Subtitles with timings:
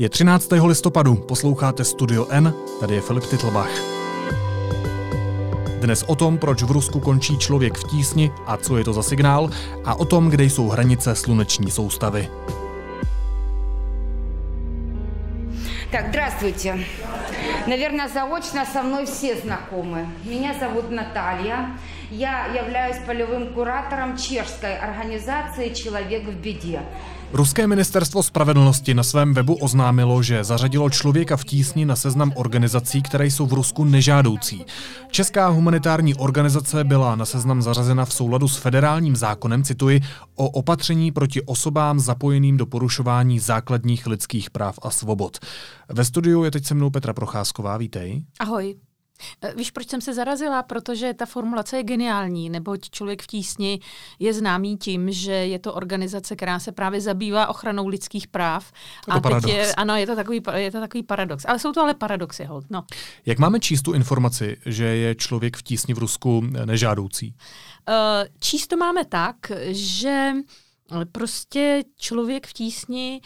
[0.00, 0.52] Je 13.
[0.52, 3.70] listopadu, posloucháte Studio N, tady je Filip Titlbach.
[5.80, 9.02] Dnes o tom, proč v Rusku končí člověk v tísni a co je to za
[9.02, 9.50] signál,
[9.84, 12.28] a o tom, kde jsou hranice sluneční soustavy.
[15.90, 16.78] Так, здравствуйте.
[17.66, 20.06] Наверное, заочно со мной все знакомы.
[20.24, 21.78] Меня зовут Наталья.
[22.10, 26.80] Я являюсь полевым куратором чешской организации «Человек в беде».
[27.33, 33.01] Ruské ministerstvo spravedlnosti na svém webu oznámilo, že zařadilo člověka v tísni na seznam organizací,
[33.01, 34.65] které jsou v Rusku nežádoucí.
[35.11, 40.01] Česká humanitární organizace byla na seznam zařazena v souladu s federálním zákonem, cituji,
[40.35, 45.37] o opatření proti osobám zapojeným do porušování základních lidských práv a svobod.
[45.89, 48.23] Ve studiu je teď se mnou Petra Procházková, vítej.
[48.39, 48.75] Ahoj.
[49.41, 50.63] Eh, víš, proč jsem se zarazila?
[50.63, 53.79] Protože ta formulace je geniální, neboť člověk v tísni
[54.19, 58.71] je známý tím, že je to organizace, která se právě zabývá ochranou lidských práv.
[59.07, 59.53] Jako a paradox.
[59.53, 61.45] je, ano, je to, takový, je to takový paradox.
[61.47, 62.65] Ale jsou to ale paradoxy, hold.
[62.69, 62.83] No.
[63.25, 67.35] Jak máme číst tu informaci, že je člověk v tísni v Rusku nežádoucí?
[67.89, 67.95] Uh,
[68.39, 69.35] číst to máme tak,
[69.71, 70.31] že
[71.11, 73.21] prostě člověk v tísni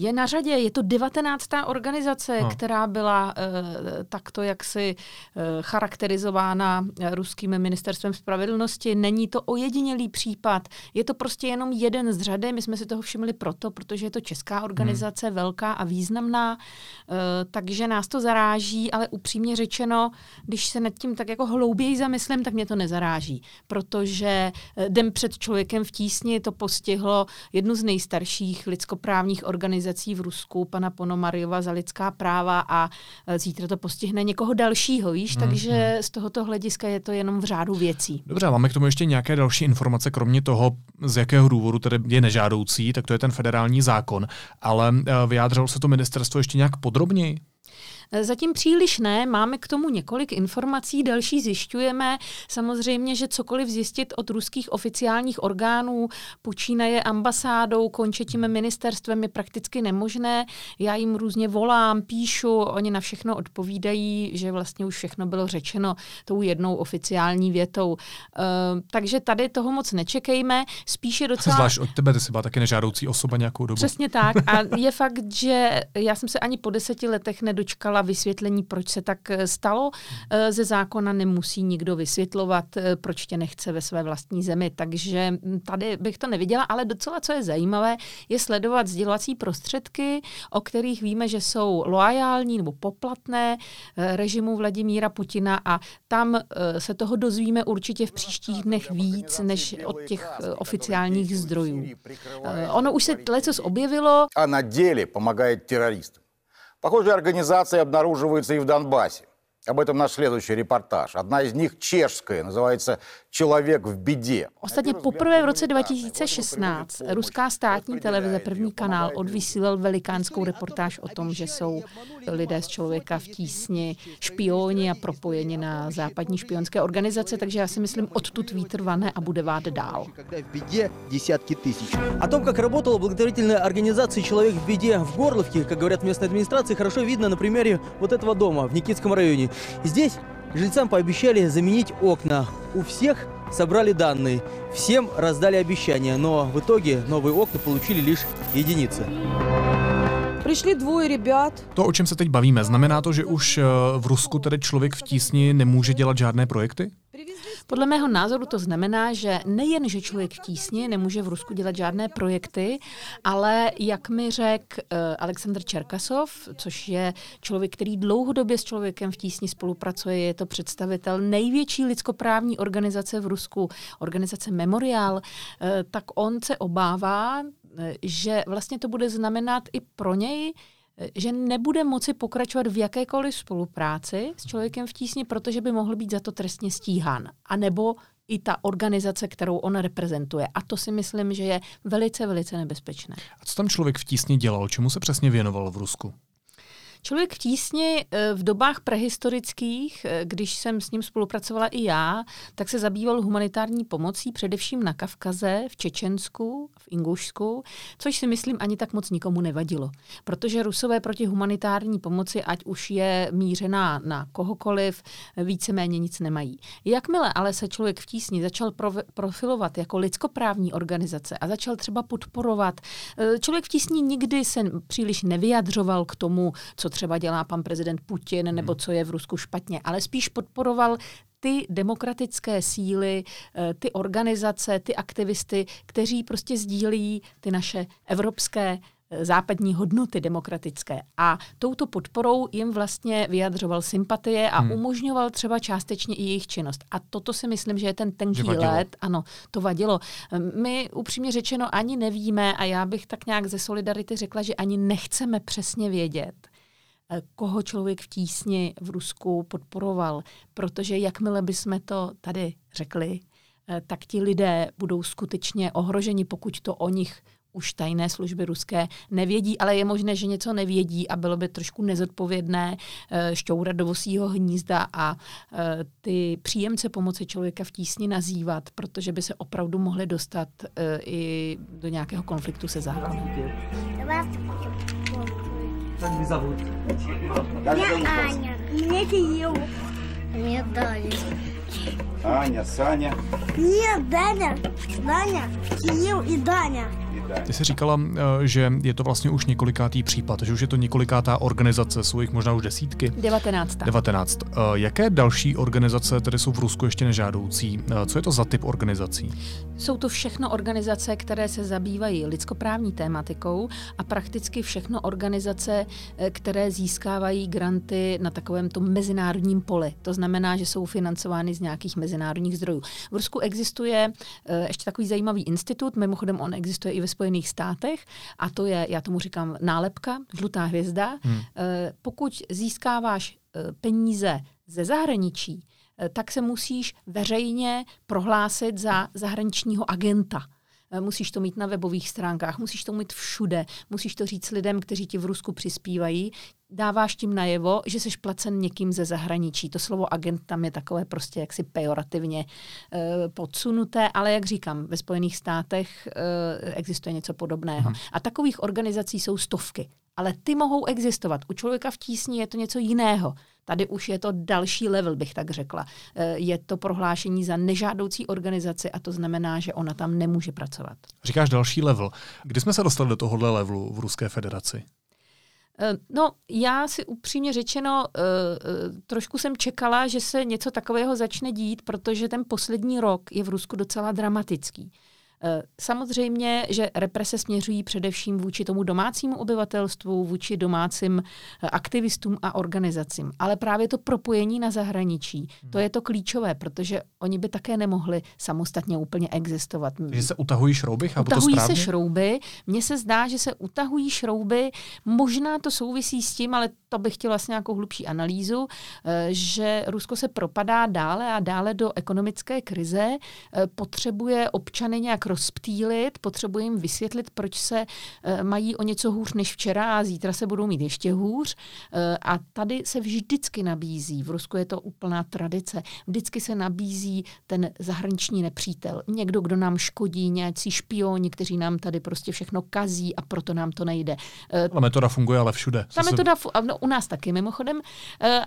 [0.00, 1.48] je na řadě, je to 19.
[1.66, 2.48] organizace, no.
[2.48, 3.34] která byla uh,
[4.08, 8.94] takto jaksi uh, charakterizována ruským ministerstvem spravedlnosti.
[8.94, 12.52] Není to ojedinělý případ, je to prostě jenom jeden z řady.
[12.52, 15.36] My jsme si toho všimli proto, protože je to česká organizace, hmm.
[15.36, 17.16] velká a významná, uh,
[17.50, 20.10] takže nás to zaráží, ale upřímně řečeno,
[20.46, 24.52] když se nad tím tak jako hlouběji zamyslím, tak mě to nezaráží, protože
[24.88, 30.64] den před člověkem v tísni to postihlo jednu z nejstarších lidskoprávních organizací organizací v Rusku,
[30.64, 32.90] pana Ponomariova za lidská práva a
[33.26, 36.02] e, zítra to postihne někoho dalšího, víš, hmm, takže hmm.
[36.02, 38.22] z tohoto hlediska je to jenom v řádu věcí.
[38.26, 42.20] Dobře, máme k tomu ještě nějaké další informace, kromě toho, z jakého důvodu tedy je
[42.20, 44.26] nežádoucí, tak to je ten federální zákon,
[44.60, 47.38] ale e, vyjádřilo se to ministerstvo ještě nějak podrobněji?
[48.20, 52.18] Zatím příliš ne, máme k tomu několik informací, další zjišťujeme.
[52.48, 56.08] Samozřejmě, že cokoliv zjistit od ruských oficiálních orgánů,
[56.42, 60.46] počínaje ambasádou, konče tím ministerstvem je prakticky nemožné.
[60.78, 65.94] Já jim různě volám, píšu, oni na všechno odpovídají, že vlastně už všechno bylo řečeno
[66.24, 67.90] tou jednou oficiální větou.
[67.90, 67.96] Uh,
[68.90, 71.56] takže tady toho moc nečekejme, spíše docela...
[71.56, 73.76] Zvlášť od tebe, ty jsi byla taky nežádoucí osoba nějakou dobu.
[73.76, 78.02] Přesně tak a je fakt, že já jsem se ani po deseti letech nedočkala dostala
[78.02, 79.90] vysvětlení, proč se tak eh, stalo.
[80.30, 84.70] Eh, ze zákona nemusí nikdo vysvětlovat, eh, proč tě nechce ve své vlastní zemi.
[84.70, 87.96] Takže hm, tady bych to neviděla, ale docela, co je zajímavé,
[88.28, 90.20] je sledovat sdělovací prostředky,
[90.50, 93.56] o kterých víme, že jsou loajální nebo poplatné
[93.96, 96.40] režimu Vladimíra Putina a tam
[96.78, 101.84] se toho dozvíme určitě v příštích dnech víc, než od těch oficiálních zdrojů.
[102.72, 104.26] Ono už se leco objevilo.
[104.36, 106.27] A na děli pomáhají teroristům.
[106.80, 109.24] Похожие организации обнаруживаются и в Донбассе.
[109.68, 111.14] Об этом наш следующий репортаж.
[111.14, 112.98] Одна из них чешская, называется
[113.30, 114.48] člověk v bídě.
[114.60, 121.34] Ostatně poprvé v roce 2016 ruská státní televize První kanál odvysílal velikánskou reportáž o tom,
[121.34, 121.82] že jsou
[122.26, 127.80] lidé z člověka v tísni, špioni a propojeni na západní špionské organizace, takže já si
[127.80, 130.06] myslím, odtud vítr vane a bude vát dál.
[131.10, 131.90] desítky tisíc.
[132.24, 136.28] O tom, jak работала благотворительная организация «Человек в беде» в Горловке, как говорят в местной
[136.28, 139.50] администрации, хорошо видно на примере вот этого дома в Никитском районе.
[139.84, 140.18] Здесь
[140.54, 142.46] Жильцам пообещали заменить окна.
[142.74, 144.42] У всех собрали данные.
[144.74, 148.20] Всем раздали обещания, но в итоге новые окна получили лишь
[148.54, 149.04] единицы.
[150.44, 151.52] Přišli dvoje rybят.
[151.74, 153.64] To, o čem se teď bavíme, znamená to, že už eh,
[153.98, 156.90] v Rusku tedy člověk v tísni nemůže dělat žádné projekty?
[157.70, 161.76] Podle mého názoru to znamená, že nejen, že člověk v tísni nemůže v Rusku dělat
[161.76, 162.78] žádné projekty,
[163.24, 169.16] ale jak mi řekl uh, Aleksandr Čerkasov, což je člověk, který dlouhodobě s člověkem v
[169.16, 173.68] tísni spolupracuje, je to představitel největší lidskoprávní organizace v Rusku,
[173.98, 175.20] organizace Memorial, uh,
[175.90, 177.48] tak on se obává, uh,
[178.02, 180.52] že vlastně to bude znamenat i pro něj
[181.14, 186.10] že nebude moci pokračovat v jakékoliv spolupráci s člověkem v tísni, protože by mohl být
[186.10, 187.28] za to trestně stíhán.
[187.46, 187.94] A nebo
[188.28, 190.48] i ta organizace, kterou on reprezentuje.
[190.54, 193.16] A to si myslím, že je velice, velice nebezpečné.
[193.40, 194.68] A co tam člověk v tísni dělal?
[194.68, 196.14] Čemu se přesně věnoval v Rusku?
[197.02, 202.24] Člověk v tísni eh, v dobách prehistorických, eh, když jsem s ním spolupracovala i já,
[202.54, 207.62] tak se zabýval humanitární pomocí především na Kavkaze, v Čečensku, v Ingušsku,
[207.98, 209.90] což si myslím ani tak moc nikomu nevadilo.
[210.24, 215.02] Protože Rusové proti humanitární pomoci, ať už je mířená na kohokoliv,
[215.36, 216.58] víceméně nic nemají.
[216.84, 218.72] Jakmile ale se člověk v tísni začal
[219.14, 222.80] profilovat jako lidskoprávní organizace a začal třeba podporovat,
[223.18, 228.00] eh, člověk v tísni nikdy se příliš nevyjadřoval k tomu, co třeba dělá pan prezident
[228.06, 228.78] Putin nebo hmm.
[228.78, 230.98] co je v Rusku špatně, ale spíš podporoval
[231.40, 233.24] ty demokratické síly,
[233.54, 238.78] eh, ty organizace, ty aktivisty, kteří prostě sdílí ty naše evropské
[239.10, 241.02] eh, západní hodnoty demokratické.
[241.16, 244.72] A touto podporou jim vlastně vyjadřoval sympatie a hmm.
[244.72, 246.84] umožňoval třeba částečně i jejich činnost.
[246.90, 248.96] A toto si myslím, že je ten tenký let.
[249.00, 250.00] Ano, to vadilo.
[250.54, 254.76] My upřímně řečeno ani nevíme a já bych tak nějak ze Solidarity řekla, že ani
[254.76, 256.48] nechceme přesně vědět,
[257.36, 260.22] koho člověk v tísni v Rusku podporoval,
[260.54, 263.20] protože jakmile bychom to tady řekli,
[263.68, 267.22] eh, tak ti lidé budou skutečně ohroženi, pokud to o nich
[267.52, 271.82] už tajné služby ruské nevědí, ale je možné, že něco nevědí a bylo by trošku
[271.82, 272.76] nezodpovědné
[273.10, 275.16] eh, šťourat do vosího hnízda a
[276.00, 280.48] ty příjemce pomoci člověka v tísni nazývat, protože by se opravdu mohli dostat
[281.04, 283.28] i do nějakého konfliktu se zákonem.
[286.00, 286.56] Как тебя зовут?
[287.64, 288.56] Зовут Аня.
[288.70, 289.56] Меня Кирилл.
[290.32, 291.10] Меня Даня.
[292.22, 293.14] Аня, Саня.
[293.56, 294.56] Нет, Даня.
[295.04, 295.42] Даня,
[295.82, 296.84] Кирилл и Даня.
[297.46, 300.76] Ty jsi říkala, eh, že je to vlastně už několikátý případ, že už je to
[300.76, 303.10] několikátá organizace, jsou jich možná už desítky?
[303.10, 303.76] 19.
[303.76, 304.38] 19.
[304.46, 307.80] Eh, jaké další organizace tedy jsou v Rusku ještě nežádoucí?
[307.90, 309.30] Eh, co je to za typ organizací?
[309.76, 315.86] Jsou to všechno organizace, které se zabývají lidskoprávní tématikou a prakticky všechno organizace,
[316.30, 319.94] které získávají granty na takovém tom mezinárodním poli.
[320.02, 322.82] To znamená, že jsou financovány z nějakých mezinárodních zdrojů.
[323.10, 324.12] V Rusku existuje
[324.68, 328.06] ještě takový zajímavý institut, mimochodem on existuje i ve Spojených státech
[328.38, 331.18] a to je, já tomu říkám, nálepka, žlutá hvězda.
[331.22, 331.40] Hmm.
[331.56, 335.60] Eh, pokud získáváš eh, peníze ze zahraničí,
[335.98, 340.46] eh, tak se musíš veřejně prohlásit za zahraničního agenta.
[341.00, 345.06] Musíš to mít na webových stránkách, musíš to mít všude, musíš to říct lidem, kteří
[345.06, 346.32] ti v Rusku přispívají
[346.70, 349.70] dáváš tím najevo, že jsi placen někým ze zahraničí.
[349.70, 352.46] To slovo agent tam je takové prostě jaksi pejorativně
[352.92, 357.88] e, podsunuté, ale jak říkám, ve Spojených státech e, existuje něco podobného.
[357.88, 358.00] Aha.
[358.12, 359.88] A takových organizací jsou stovky.
[360.16, 361.40] Ale ty mohou existovat.
[361.48, 363.34] U člověka v tísni je to něco jiného.
[363.68, 365.86] Tady už je to další level, bych tak řekla.
[366.14, 370.98] E, je to prohlášení za nežádoucí organizaci a to znamená, že ona tam nemůže pracovat.
[371.24, 372.10] Říkáš další level.
[372.44, 374.84] Kdy jsme se dostali do tohohle levelu v Ruské federaci?
[375.80, 381.16] Eh, no, já si upřímně řečeno, eh, eh, trošku jsem čekala, že se něco takového
[381.16, 384.92] začne dít, protože ten poslední rok je v Rusku docela dramatický.
[385.44, 391.22] Eh, samozřejmě, že represe směřují především vůči tomu domácímu obyvatelstvu, vůči domácím
[391.62, 393.32] eh, aktivistům a organizacím.
[393.38, 398.22] Ale právě to propojení na zahraničí, to je to klíčové, protože oni by také nemohli
[398.38, 399.94] samostatně úplně existovat.
[400.12, 401.08] Že se utahují šrouby?
[401.08, 402.38] Chápu utahují to se šrouby.
[402.66, 404.70] Mně se zdá, že se utahují šrouby.
[405.04, 408.66] Možná to souvisí s tím, ale to bych chtěla vlastně nějakou hlubší analýzu,
[409.04, 413.08] eh, že Rusko se propadá dále a dále do ekonomické krize,
[413.74, 419.52] potřebuje občany nějak rozptýlit, potřebuje jim vysvětlit, proč se uh, mají o něco hůř než
[419.52, 421.56] včera a zítra se budou mít ještě hůř.
[422.24, 427.70] A tady se vždycky nabízí, v Rusku je to úplná tradice, vždycky se nabízí ten
[427.78, 429.02] zahraniční nepřítel.
[429.08, 433.72] Někdo, kdo nám škodí, nějací špioni, kteří nám tady prostě všechno kazí a proto nám
[433.72, 434.16] to nejde.
[434.72, 435.86] Ta metoda funguje ale všude.
[435.94, 436.34] Ta metoda,
[436.66, 437.80] no, u nás taky mimochodem.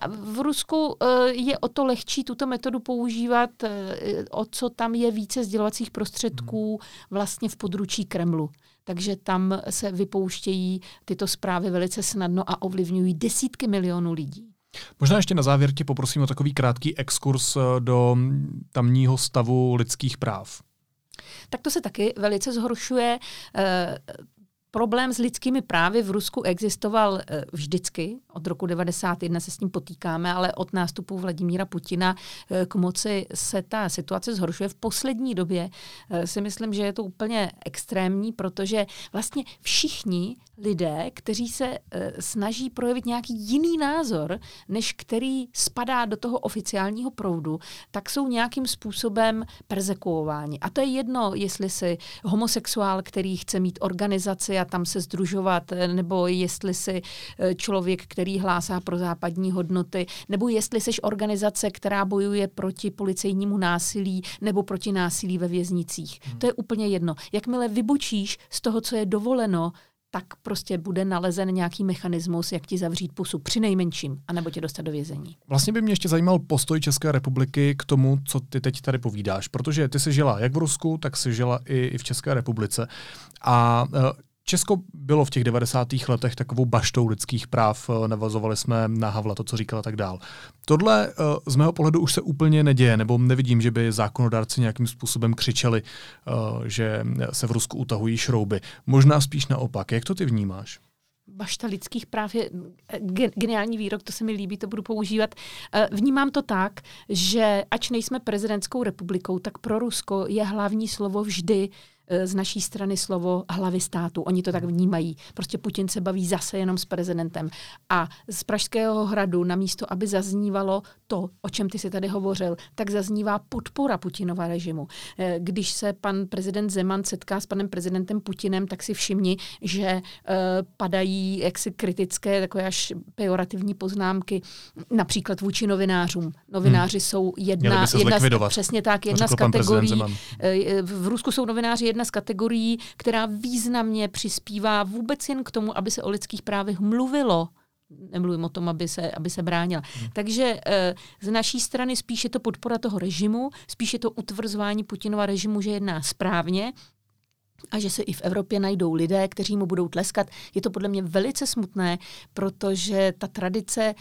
[0.09, 0.97] V Rusku
[1.31, 3.49] je o to lehčí tuto metodu používat,
[4.31, 8.49] o co tam je více sdělovacích prostředků, vlastně v područí Kremlu.
[8.83, 14.51] Takže tam se vypouštějí tyto zprávy velice snadno a ovlivňují desítky milionů lidí.
[14.99, 18.17] Možná ještě na závěr tě poprosím o takový krátký exkurs eh, do
[18.71, 20.61] tamního stavu lidských práv.
[21.49, 23.19] Tak to se taky velice zhoršuje.
[24.71, 28.19] Problém s lidskými právy v Rusku existoval eh, vždycky.
[28.33, 32.15] Od roku 1991 se s tím potýkáme, ale od nástupu Vladimíra Putina
[32.51, 34.69] eh, k moci se ta situace zhoršuje.
[34.69, 35.69] V poslední době
[36.09, 41.77] eh, si myslím, že je to úplně extrémní, protože vlastně všichni lidé, kteří se
[42.19, 47.59] snaží projevit nějaký jiný názor, než který spadá do toho oficiálního proudu,
[47.91, 50.59] tak jsou nějakým způsobem persekuováni.
[50.59, 55.63] A to je jedno, jestli si homosexuál, který chce mít organizaci a tam se združovat,
[55.93, 57.01] nebo jestli si
[57.55, 63.57] člověk, který který hlásá pro západní hodnoty, nebo jestli seš organizace, která bojuje proti policejnímu
[63.57, 66.19] násilí nebo proti násilí ve věznicích.
[66.23, 66.39] Hmm.
[66.39, 67.15] To je úplně jedno.
[67.31, 69.71] Jakmile vybočíš z toho, co je dovoleno,
[70.11, 74.81] tak prostě bude nalezen nějaký mechanismus, jak ti zavřít pusu při nejmenším, anebo tě dostat
[74.81, 75.37] do vězení.
[75.47, 79.47] Vlastně by mě ještě zajímal postoj České republiky k tomu, co ty teď tady povídáš,
[79.47, 82.87] protože ty jsi žila jak v Rusku, tak jsi žila i, i v České republice.
[83.41, 85.87] A e, Česko bylo v těch 90.
[86.07, 89.95] letech takovou baštou lidských práv, eh, navazovali jsme na Havla, to, co říkal a tak
[89.95, 90.19] dál.
[90.65, 91.13] Tohle eh,
[91.47, 95.81] z mého pohledu už se úplně neděje, nebo nevidím, že by zákonodárci nějakým způsobem křičeli,
[95.81, 96.31] eh,
[96.69, 98.61] že se v Rusku utahují šrouby.
[98.87, 99.91] Možná spíš naopak.
[99.91, 100.79] Jak to ty vnímáš?
[101.27, 102.49] bašta lidských práv je
[103.35, 105.35] geniální výrok, to se mi líbí, to budu používat.
[105.91, 111.69] Vnímám to tak, že ač nejsme prezidentskou republikou, tak pro Rusko je hlavní slovo vždy
[112.23, 114.21] z naší strany slovo hlavy státu.
[114.21, 115.15] Oni to tak vnímají.
[115.33, 117.49] Prostě Putin se baví zase jenom s prezidentem.
[117.89, 122.55] A z Pražského hradu, na místo, aby zaznívalo to, o čem ty si tady hovořil,
[122.75, 124.87] tak zaznívá podpora Putinova režimu.
[125.17, 129.93] E, když se pan prezident Zeman setká s panem prezidentem Putinem, tak si všimni, že
[129.93, 130.35] uh,
[130.77, 134.41] padají jaksi kritické, takové až pejorativní poznámky,
[134.91, 136.31] například vůči novinářům.
[136.51, 137.01] Novináři hmm.
[137.01, 140.01] jsou jedna, jedna z, přesně tak, jedna z kategorií.
[140.81, 145.91] V Rusku jsou novináři jedna z kategorií, která významně přispívá vůbec jen k tomu, aby
[145.91, 147.49] se o lidských právech mluvilo
[148.11, 149.81] nemluvím o tom, aby se, aby se bránila.
[149.99, 150.09] Hmm.
[150.13, 155.61] Takže e, z naší strany spíše to podpora toho režimu, spíše to utvrzování Putinova režimu,
[155.61, 156.73] že jedná správně,
[157.71, 160.27] a že se i v Evropě najdou lidé, kteří mu budou tleskat.
[160.55, 161.97] Je to podle mě velice smutné,
[162.33, 163.95] protože ta tradice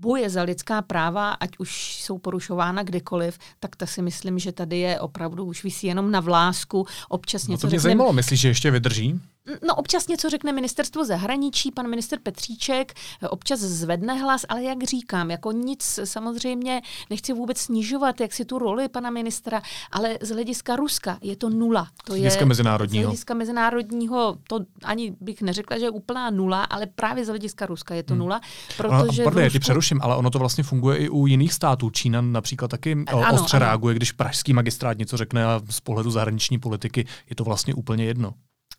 [0.00, 4.78] boje za lidská práva, ať už jsou porušována kdekoliv, tak to si myslím, že tady
[4.78, 6.86] je opravdu už vysí jenom na vlásku.
[7.08, 7.82] Občas no něco to mě řekne...
[7.82, 9.20] zajímalo, myslíš, že ještě vydrží?
[9.66, 12.94] No občas něco řekne ministerstvo zahraničí, pan minister Petříček,
[13.30, 18.58] občas zvedne hlas, ale jak říkám, jako nic samozřejmě nechci vůbec snižovat, jak si tu
[18.58, 19.62] roli pana ministra,
[19.92, 21.88] ale z hlediska Ruska je to nula.
[22.04, 23.02] To z hlediska je, mezinárodního.
[23.02, 27.66] Z hlediska mezinárodního, to ani bych neřekla, že je úplná nula, ale právě z hlediska
[27.66, 28.18] Ruska je to hmm.
[28.18, 28.40] nula.
[28.76, 29.38] Protože no, pardon, Rusku...
[29.38, 31.90] já ti přeruším, ale ono to vlastně funguje i u jiných států.
[31.90, 33.66] Čína například taky ano, ostře ano.
[33.66, 38.04] reaguje, když pražský magistrát něco řekne a z pohledu zahraniční politiky je to vlastně úplně
[38.04, 38.34] jedno.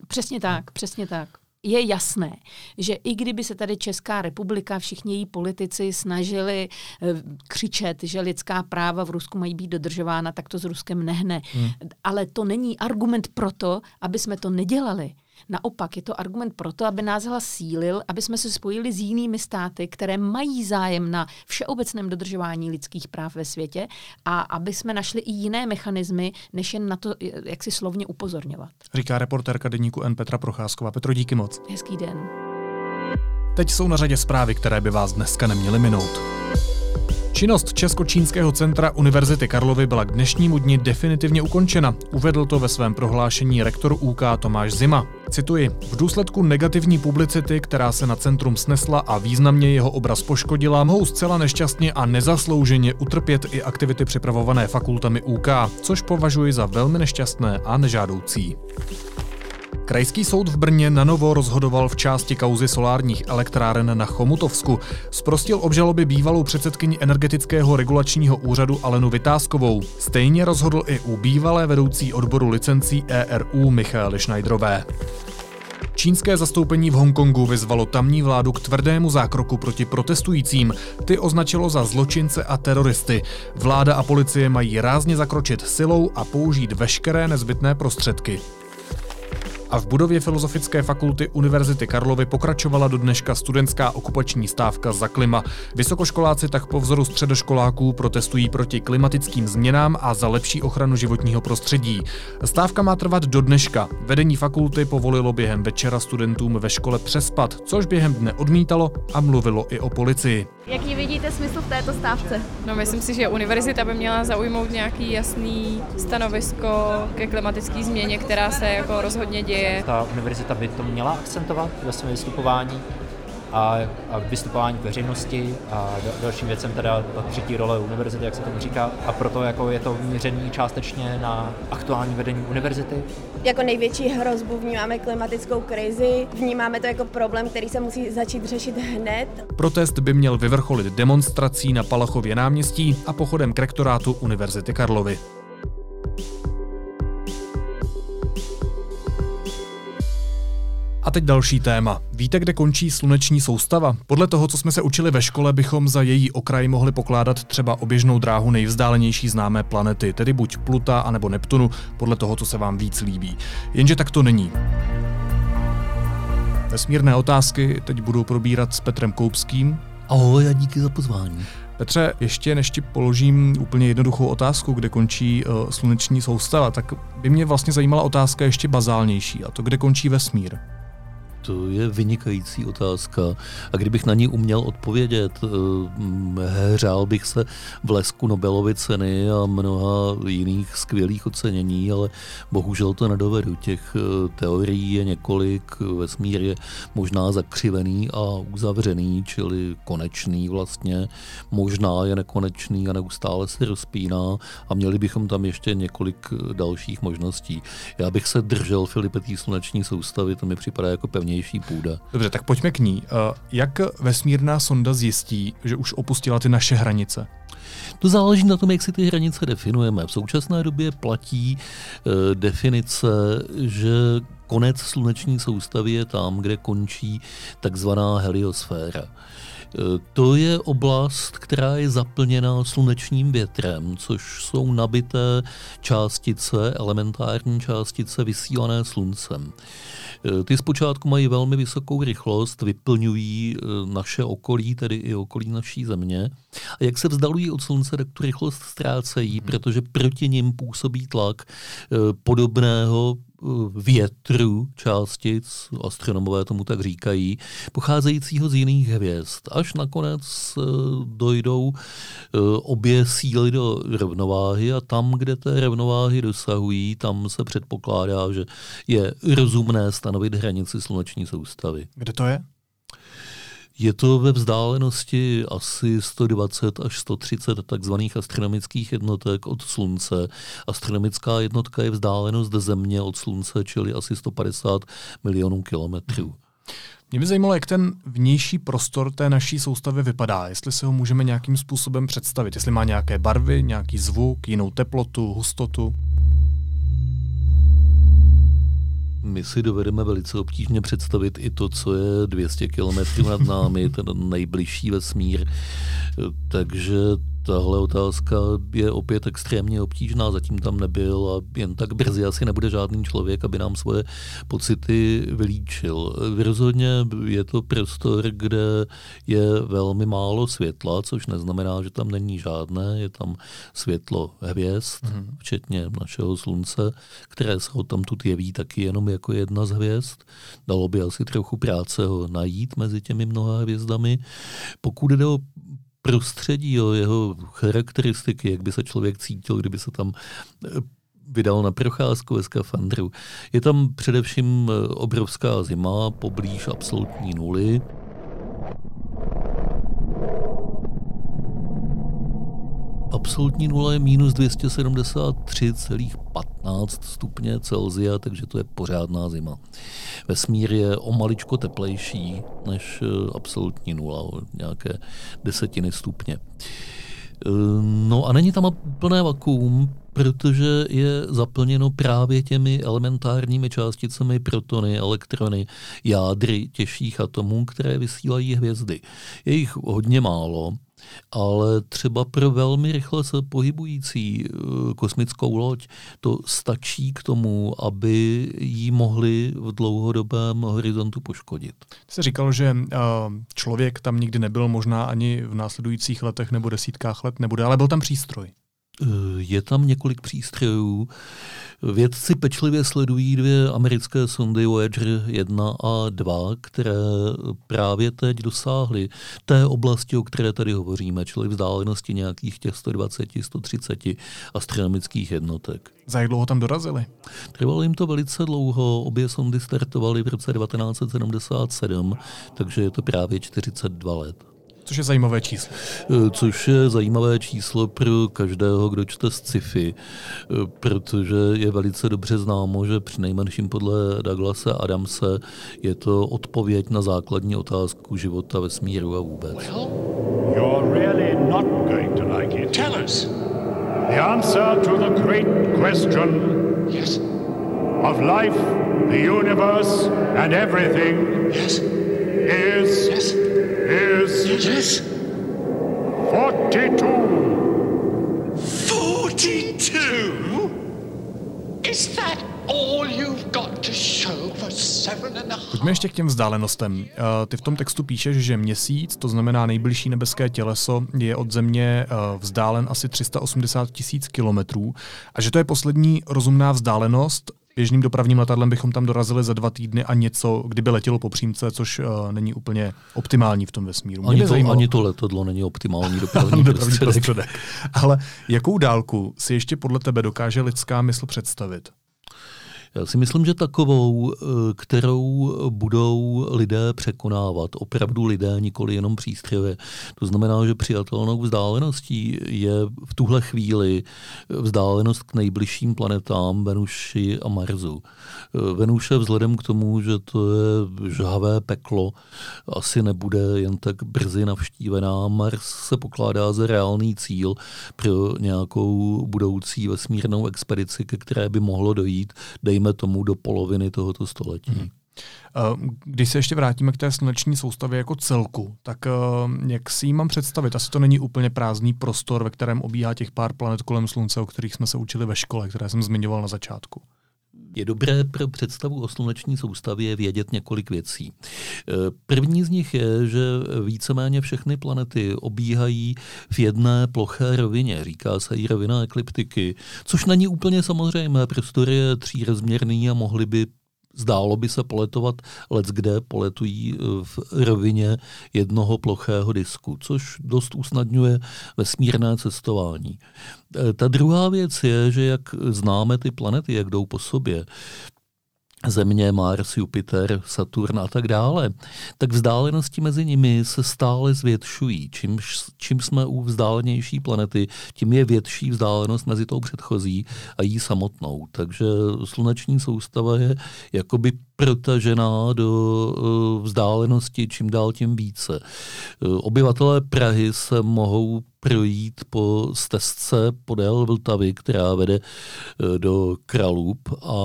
[0.07, 1.29] Přesně tak, přesně tak.
[1.63, 2.37] Je jasné,
[2.77, 6.69] že i kdyby se tady Česká republika, všichni její politici snažili
[7.01, 7.07] eh,
[7.47, 11.41] křičet, že lidská práva v Rusku mají být dodržována, tak to s Ruskem nehne.
[11.53, 11.69] Hmm.
[12.03, 15.13] Ale to není argument pro to, aby jsme to nedělali.
[15.49, 18.99] Naopak je to argument pro to, aby nás hlas sílil, aby jsme se spojili s
[18.99, 23.87] jinými státy, které mají zájem na všeobecném dodržování lidských práv ve světě
[24.25, 27.15] a aby jsme našli i jiné mechanismy, než jen na to,
[27.45, 28.71] jak si slovně upozorňovat.
[28.93, 30.15] Říká reportérka deníku N.
[30.15, 30.91] Petra Procházková.
[30.91, 31.61] Petro, díky moc.
[31.69, 32.29] Hezký den.
[33.55, 36.19] Teď jsou na řadě zprávy, které by vás dneska neměly minout.
[37.39, 41.95] Činnost Česko-čínského centra Univerzity Karlovy byla k dnešnímu dni definitivně ukončena.
[42.11, 45.07] Uvedl to ve svém prohlášení rektor UK Tomáš Zima.
[45.29, 50.83] Cituji, v důsledku negativní publicity, která se na centrum snesla a významně jeho obraz poškodila,
[50.83, 55.47] mohou zcela nešťastně a nezaslouženě utrpět i aktivity připravované fakultami UK,
[55.81, 58.55] což považuji za velmi nešťastné a nežádoucí.
[59.89, 64.79] Krajský soud v Brně na novo rozhodoval v části kauzy solárních elektráren na Chomutovsku.
[65.11, 69.81] Sprostil obžaloby bývalou předsedkyni energetického regulačního úřadu Alenu Vytázkovou.
[69.99, 74.83] Stejně rozhodl i u bývalé vedoucí odboru licencí ERU Michaely Schneiderové.
[75.95, 80.73] Čínské zastoupení v Hongkongu vyzvalo tamní vládu k tvrdému zákroku proti protestujícím.
[81.05, 83.21] Ty označilo za zločince a teroristy.
[83.55, 88.39] Vláda a policie mají rázně zakročit silou a použít veškeré nezbytné prostředky.
[89.71, 95.43] A v budově Filozofické fakulty Univerzity Karlovy pokračovala do dneška studentská okupační stávka za klima.
[95.75, 102.01] Vysokoškoláci tak po vzoru středoškoláků protestují proti klimatickým změnám a za lepší ochranu životního prostředí.
[102.45, 103.87] Stávka má trvat do dneška.
[104.01, 109.65] Vedení fakulty povolilo během večera studentům ve škole přespat, což během dne odmítalo a mluvilo
[109.69, 110.47] i o policii.
[110.67, 112.41] Jaký vidíte smysl v této stávce?
[112.65, 116.67] No myslím si, že univerzita by měla zaujmout nějaký jasný stanovisko
[117.15, 119.83] ke klimatické změně, která se jako rozhodně děje děje.
[119.83, 122.81] Ta univerzita by to měla akcentovat ve svém vystupování
[123.51, 123.77] a,
[124.11, 128.91] a vystupování veřejnosti a dalším věcem teda třetí role univerzity, jak se tomu říká.
[129.05, 133.03] A proto jako je to měřený částečně na aktuální vedení univerzity.
[133.43, 138.77] Jako největší hrozbu vnímáme klimatickou krizi, vnímáme to jako problém, který se musí začít řešit
[138.77, 139.27] hned.
[139.55, 145.19] Protest by měl vyvrcholit demonstrací na Palachově náměstí a pochodem k rektorátu Univerzity Karlovy.
[151.03, 152.01] A teď další téma.
[152.13, 153.95] Víte, kde končí sluneční soustava?
[154.07, 157.81] Podle toho, co jsme se učili ve škole, bychom za její okraj mohli pokládat třeba
[157.81, 162.77] oběžnou dráhu nejvzdálenější známé planety, tedy buď Pluta anebo Neptunu, podle toho, co se vám
[162.77, 163.37] víc líbí.
[163.73, 164.51] Jenže tak to není.
[166.69, 169.77] Vesmírné otázky teď budu probírat s Petrem Koupským.
[170.09, 171.45] Ahoj a díky za pozvání.
[171.77, 177.29] Petře, ještě než ti položím úplně jednoduchou otázku, kde končí uh, sluneční soustava, tak by
[177.29, 180.57] mě vlastně zajímala otázka ještě bazálnější, a to kde končí vesmír.
[181.49, 183.21] To je vynikající otázka.
[183.73, 185.47] A kdybych na ní uměl odpovědět, eh,
[186.73, 187.45] hřál bych se
[187.83, 192.09] v lesku Nobelovy ceny a mnoha jiných skvělých ocenění, ale
[192.51, 193.55] bohužel to nedovedu.
[193.55, 196.55] Těch eh, teorií je několik, vesmír je
[196.95, 198.21] možná zakřivený a
[198.53, 201.07] uzavřený, čili konečný vlastně,
[201.51, 204.37] možná je nekonečný a neustále se rozpíná
[204.69, 207.61] a měli bychom tam ještě několik dalších možností.
[207.97, 211.99] Já bych se držel Filipetý sluneční soustavy, to mi připadá jako pevně vhodnější půda.
[212.13, 213.03] Dobře, tak pojďme k ní.
[213.05, 217.27] Eh, jak vesmírná sonda zjistí, že už opustila ty naše hranice?
[217.99, 220.07] To záleží na tom, jak si ty hranice definujeme.
[220.07, 223.07] V současné době platí e, definice,
[223.55, 223.89] že
[224.47, 227.21] konec sluneční soustavy je tam, kde končí
[227.59, 229.03] takzvaná heliosféra.
[229.75, 235.41] Eh, to je oblast, která je zaplněná slunečním větrem, což jsou nabité
[235.81, 239.53] částice, elementární částice vysílané sluncem.
[240.25, 245.85] Eh, ty zpočátku mají velmi vysokou rychlost, vyplňují eh, naše okolí, tedy i okolí naší
[245.85, 246.29] země.
[246.81, 249.45] A jak se vzdalují od slunce, tak tu rychlost ztrácejí, hmm.
[249.45, 251.45] protože proti nim působí tlak
[252.23, 253.17] podobného
[253.75, 257.37] větru částic, astronomové tomu tak říkají,
[257.71, 259.41] pocházejícího z jiných hvězd.
[259.51, 260.21] Až nakonec
[260.57, 260.61] eh,
[261.05, 268.31] dojdou eh, obě síly do rovnováhy a tam, kde té rovnováhy dosahují, tam se předpokládá,
[268.31, 268.45] že
[268.87, 271.87] je rozumné stanovit hranici sluneční soustavy.
[271.95, 272.43] Kde to je?
[273.81, 280.27] Je to ve vzdálenosti asi 120 až 130 takzvaných astronomických jednotek od Slunce.
[280.67, 284.85] Astronomická jednotka je vzdálenost Země od Slunce, čili asi 150
[285.23, 286.35] milionů kilometrů.
[287.11, 291.23] Mě by zajímalo, jak ten vnější prostor té naší soustavy vypadá, jestli si ho můžeme
[291.23, 295.95] nějakým způsobem představit, jestli má nějaké barvy, nějaký zvuk, jinou teplotu, hustotu.
[299.23, 304.05] My si dovedeme velice obtížně představit i to, co je 200 kilometrů nad námi, ten
[304.29, 305.47] nejbližší vesmír.
[306.47, 306.95] Takže
[307.49, 308.35] tahle otázka
[308.73, 313.45] je opět extrémně obtížná, zatím tam nebyl a jen tak brzy asi nebude žádný člověk,
[313.45, 314.03] aby nám svoje
[314.47, 316.15] pocity vylíčil.
[316.43, 316.89] Rozhodně
[317.25, 318.85] je to prostor, kde
[319.27, 323.35] je velmi málo světla, což neznamená, že tam není žádné, je tam
[323.73, 325.25] světlo hvězd, mm-hmm.
[325.37, 326.91] včetně našeho slunce,
[327.29, 330.17] které se ho tam tu jeví taky jenom jako jedna z hvězd.
[330.67, 334.19] Dalo by asi trochu práce ho najít mezi těmi mnoha hvězdami.
[334.81, 335.37] Pokud jde o
[336.09, 340.11] prostředí, o jeho charakteristiky, jak by se člověk cítil, kdyby se tam
[340.65, 340.69] eh,
[341.27, 343.11] vydal na procházku ve skafandru.
[343.53, 347.81] Je tam především eh, obrovská zima, poblíž absolutní nuly.
[353.19, 359.57] Absolutní nula je minus 273,15 stupně Celzia, takže to je pořádná zima.
[360.27, 363.05] Vesmír je o maličko teplejší než eh,
[363.35, 364.97] absolutní nula, o nějaké
[365.43, 366.37] desetiny stupně.
[366.37, 366.39] Eh,
[368.07, 375.67] no a není tam plné vakuum, protože je zaplněno právě těmi elementárními částicemi protony, elektrony,
[376.03, 379.01] jádry těžších atomů, které vysílají hvězdy.
[379.45, 380.73] Je jich hodně málo,
[381.31, 384.57] ale třeba pro velmi rychle se pohybující eh,
[384.95, 385.87] kosmickou loď
[386.19, 391.75] to stačí k tomu, aby ji mohli v dlouhodobém horizontu poškodit.
[391.89, 392.97] Ty jsi říkal, že eh,
[393.53, 397.87] člověk tam nikdy nebyl, možná ani v následujících letech nebo desítkách let nebude, ale byl
[397.87, 398.51] tam přístroj.
[399.01, 399.05] Eh,
[399.37, 401.07] je tam několik přístrojů.
[401.93, 406.91] Vědci pečlivě sledují dvě americké sondy Voyager 1 a 2, které
[407.67, 409.09] právě teď dosáhly
[409.45, 414.17] té oblasti, o které tady hovoříme, čili vzdálenosti nějakých těch 120-130
[414.53, 415.91] astronomických jednotek.
[416.05, 417.05] Za jak dlouho tam dorazili?
[417.51, 419.03] Trvalo jim to velice dlouho.
[419.03, 422.17] Obě sondy startovaly v roce 1977,
[422.53, 424.58] takže je to právě 42 let.
[424.89, 425.75] Což je zajímavé číslo.
[426.09, 432.37] Eh, což je zajímavé číslo pro každého, kdo čte sci-fi, eh, protože je velice dobře
[432.37, 435.39] známo, že při nejmenším podle Douglasa Adamse
[435.81, 439.53] je to odpověď na základní otázku života, vesmíru a vůbec.
[439.55, 439.87] Well,
[440.55, 442.71] you're really not going to like it.
[442.71, 443.25] Tell us.
[444.09, 445.47] The answer to the great
[445.79, 446.29] question
[446.89, 447.19] yes.
[448.03, 448.57] of life
[449.09, 451.77] the universe and everything yes.
[451.77, 453.48] is yes.
[453.89, 455.01] Is yes.
[456.31, 458.55] 42.
[458.87, 460.71] 42?
[461.83, 465.71] Is that all you've got to show for seven and a half?
[465.71, 467.05] Pojďme ještě k těm vzdálenostem.
[467.05, 467.15] Eh,
[467.47, 472.05] ty v tom textu píšeš, že měsíc, to znamená nejbližší nebeské těleso, je od Země
[472.05, 472.07] eh,
[472.39, 474.93] vzdálen asi 380 tisíc kilometrů
[475.35, 477.51] a že to je poslední rozumná vzdálenost.
[477.79, 481.71] Běžným dopravním letadlem bychom tam dorazili za dva týdny a něco, kdyby letělo po přímce,
[481.71, 484.29] což uh, není úplně optimální v tom vesmíru.
[484.29, 487.13] Ani to, ani to letadlo není optimální dopravní, dopravní prostředek.
[487.13, 487.59] prostředek.
[487.93, 491.89] Ale jakou dálku si ještě podle tebe dokáže lidská mysl představit?
[492.95, 499.77] Já si myslím, že takovou, eh, kterou budou lidé překonávat, opravdu lidé, nikoli jenom přístrojové.
[500.19, 502.73] To znamená, že přijatelnou vzdáleností je
[503.05, 504.03] v tuhle chvíli
[504.49, 508.03] vzdálenost k nejbližším planetám Venuši a Marsu.
[508.55, 512.11] Eh, Venuše vzhledem k tomu, že to je žhavé peklo,
[512.67, 515.27] asi nebude jen tak brzy navštívená.
[515.27, 517.53] Mars se pokládá za reálný cíl
[517.95, 523.91] pro nějakou budoucí vesmírnou expedici, ke které by mohlo dojít, dej dejme tomu do poloviny
[523.91, 524.71] tohoto století.
[524.71, 524.89] Hmm.
[526.05, 529.11] Když se ještě vrátíme k té sluneční soustavě jako celku, tak eh,
[529.67, 530.75] jak si ji mám představit?
[530.75, 534.45] Asi to není úplně prázdný prostor, ve kterém obíhá těch pár planet kolem Slunce, o
[534.45, 537.01] kterých jsme se učili ve škole, které jsem zmiňoval na začátku.
[537.75, 541.33] Je dobré pro představu o sluneční soustavě vědět několik věcí.
[541.33, 541.93] Eh,
[542.25, 543.39] první z nich je, že
[543.85, 546.15] víceméně všechny planety obíhají
[546.51, 548.03] v jedné ploché rovině.
[548.03, 551.47] Říká se jí rovina ekliptiky, což není úplně samozřejmé.
[551.47, 553.65] Prostor je třírozměrný a mohli by
[554.13, 555.35] Zdálo by se poletovat
[555.69, 558.17] let, kde poletují eh, v rovině
[558.53, 561.39] jednoho plochého disku, což dost usnadňuje
[561.77, 563.19] vesmírné cestování.
[563.75, 567.65] Eh, ta druhá věc je, že jak známe ty planety, jak jdou po sobě,
[568.87, 571.69] Země, Mars, Jupiter, Saturn a tak dále,
[572.17, 575.09] tak vzdálenosti mezi nimi se stále zvětšují.
[575.09, 575.37] Čím,
[575.77, 580.25] čím jsme u vzdálenější planety, tím je větší vzdálenost mezi tou předchozí
[580.57, 581.47] a jí samotnou.
[581.51, 581.85] Takže
[582.23, 583.55] sluneční soustava je
[583.93, 588.59] jakoby protažená do eh, vzdálenosti čím dál tím více.
[588.59, 597.09] Eh, obyvatelé Prahy se mohou projít po stezce podél Vltavy, která vede eh, do Kralup
[597.21, 597.39] a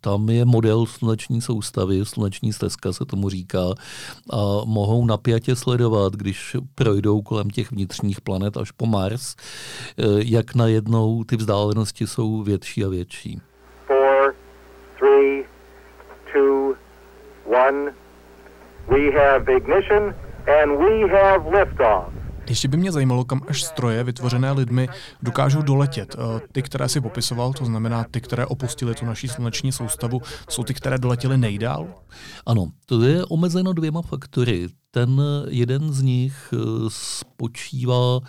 [0.00, 3.74] tam je model sluneční soustavy, sluneční stezka se tomu říká
[4.30, 9.34] a mohou napjatě sledovat, když projdou kolem těch vnitřních planet až po Mars,
[10.16, 13.40] jak najednou ty vzdálenosti jsou větší a větší.
[17.68, 17.92] One.
[18.88, 20.14] We have ignition
[20.46, 22.12] and we have liftoff.
[22.48, 24.88] Ještě by mě zajímalo, kam až stroje vytvořené lidmi
[25.22, 26.16] dokážou doletět.
[26.18, 30.64] Eh, ty, které si popisoval, to znamená ty, které opustili tu naší sluneční soustavu, jsou
[30.64, 31.86] ty, které doletěly nejdál?
[32.46, 34.66] Ano, to je omezeno dvěma faktory.
[34.90, 36.56] Ten jeden z nich eh,
[36.88, 38.26] spočívá eh,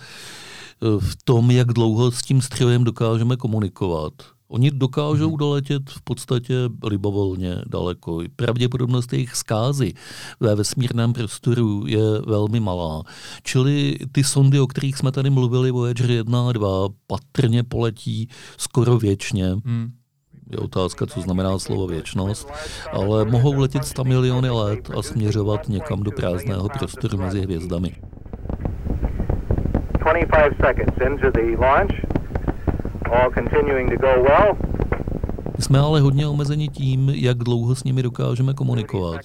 [1.00, 4.14] v tom, jak dlouho s tím strojem dokážeme komunikovat.
[4.50, 5.38] Oni dokážou hmm.
[5.38, 8.22] doletět v podstatě libovolně daleko.
[8.36, 9.94] Pravděpodobnost jejich zkázy
[10.40, 13.04] ve vesmírném prostoru je velmi malá.
[13.44, 18.98] Čili ty sondy, o kterých jsme tady mluvili, Voyager 1 a 2, patrně poletí skoro
[18.98, 19.48] věčně.
[19.66, 19.92] Hmm.
[20.52, 22.52] Je otázka, co znamená slovo věčnost,
[22.92, 27.96] ale mohou letět 100 miliony let a směřovat někam do prázdného prostoru mezi hvězdami.
[30.04, 32.16] 25 seconds into the launch all continuing to
[32.72, 32.97] go well.
[35.60, 39.22] Jsme ale hodně omezeni tím, jak dlouho s nimi dokážeme komunikovat,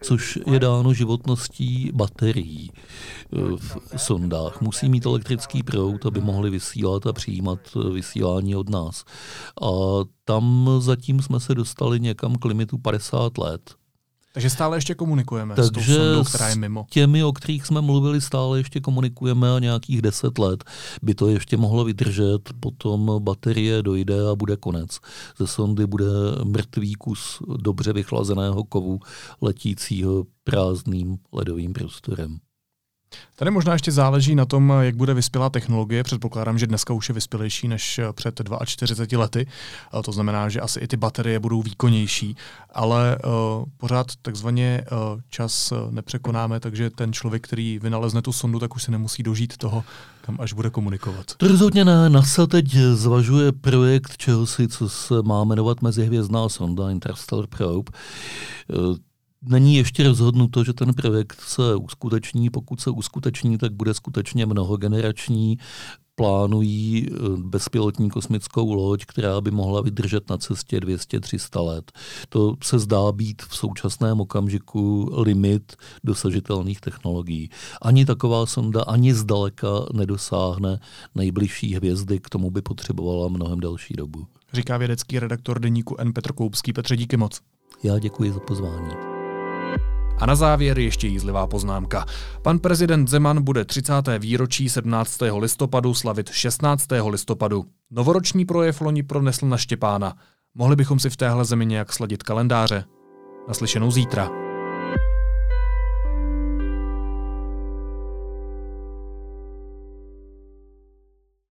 [0.00, 4.60] což je dáno životností baterií eh, v sondách.
[4.60, 7.58] Musí mít elektrický proud, aby mohli vysílat a přijímat
[7.92, 9.04] vysílání od nás.
[9.62, 9.70] A
[10.24, 13.74] tam zatím jsme se dostali někam k limitu 50 let.
[14.36, 16.86] Takže stále ještě komunikujeme Takže s tou sondou, která je mimo.
[16.88, 20.64] S těmi, o kterých jsme mluvili, stále ještě komunikujeme a nějakých deset let
[21.02, 25.00] by to ještě mohlo vydržet, potom baterie dojde a bude konec.
[25.38, 26.04] Ze sondy bude
[26.44, 29.00] mrtvý kus dobře vychlazeného kovu
[29.40, 32.38] letícího prázdným ledovým prostorem.
[33.36, 36.04] Tady možná ještě záleží na tom, jak bude vyspělá technologie.
[36.04, 39.46] Předpokládám, že dneska už je vyspělejší než před 42 lety.
[40.04, 42.36] To znamená, že asi i ty baterie budou výkonnější,
[42.70, 44.84] ale uh, pořád takzvaně
[45.28, 49.84] čas nepřekonáme, takže ten člověk, který vynalezne tu sondu, tak už se nemusí dožít toho,
[50.20, 51.26] kam až bude komunikovat.
[51.36, 52.10] To rozhodně ne.
[52.10, 57.92] NASA teď zvažuje projekt čeho si, co se má jmenovat mezihvězdná sonda Interstellar Probe.
[59.42, 62.50] Není ještě rozhodnuto, že ten projekt se uskuteční.
[62.50, 65.58] Pokud se uskuteční, tak bude skutečně mnohogenerační
[66.16, 71.92] plánují eh, bezpilotní kosmickou loď, která by mohla vydržet na cestě 200-300 let.
[72.28, 77.50] To se zdá být v současném okamžiku limit dosažitelných technologií.
[77.82, 80.80] Ani taková sonda ani zdaleka nedosáhne
[81.14, 84.26] nejbližší hvězdy, k tomu by potřebovala mnohem delší dobu.
[84.52, 86.12] Říká vědecký redaktor deníku N.
[86.12, 86.72] Petr Koupský.
[86.72, 87.40] Petře, díky moc.
[87.82, 89.15] Já děkuji za pozvání.
[90.18, 92.06] A na závěr ještě jízlivá poznámka.
[92.42, 93.92] Pan prezident Zeman bude 30.
[94.18, 95.18] výročí 17.
[95.38, 96.86] listopadu slavit 16.
[97.08, 97.64] listopadu.
[97.90, 100.16] Novoroční projev loni pronesl na Štěpána.
[100.54, 102.84] Mohli bychom si v téhle zemi nějak sladit kalendáře?
[103.48, 104.45] Naslyšenou zítra.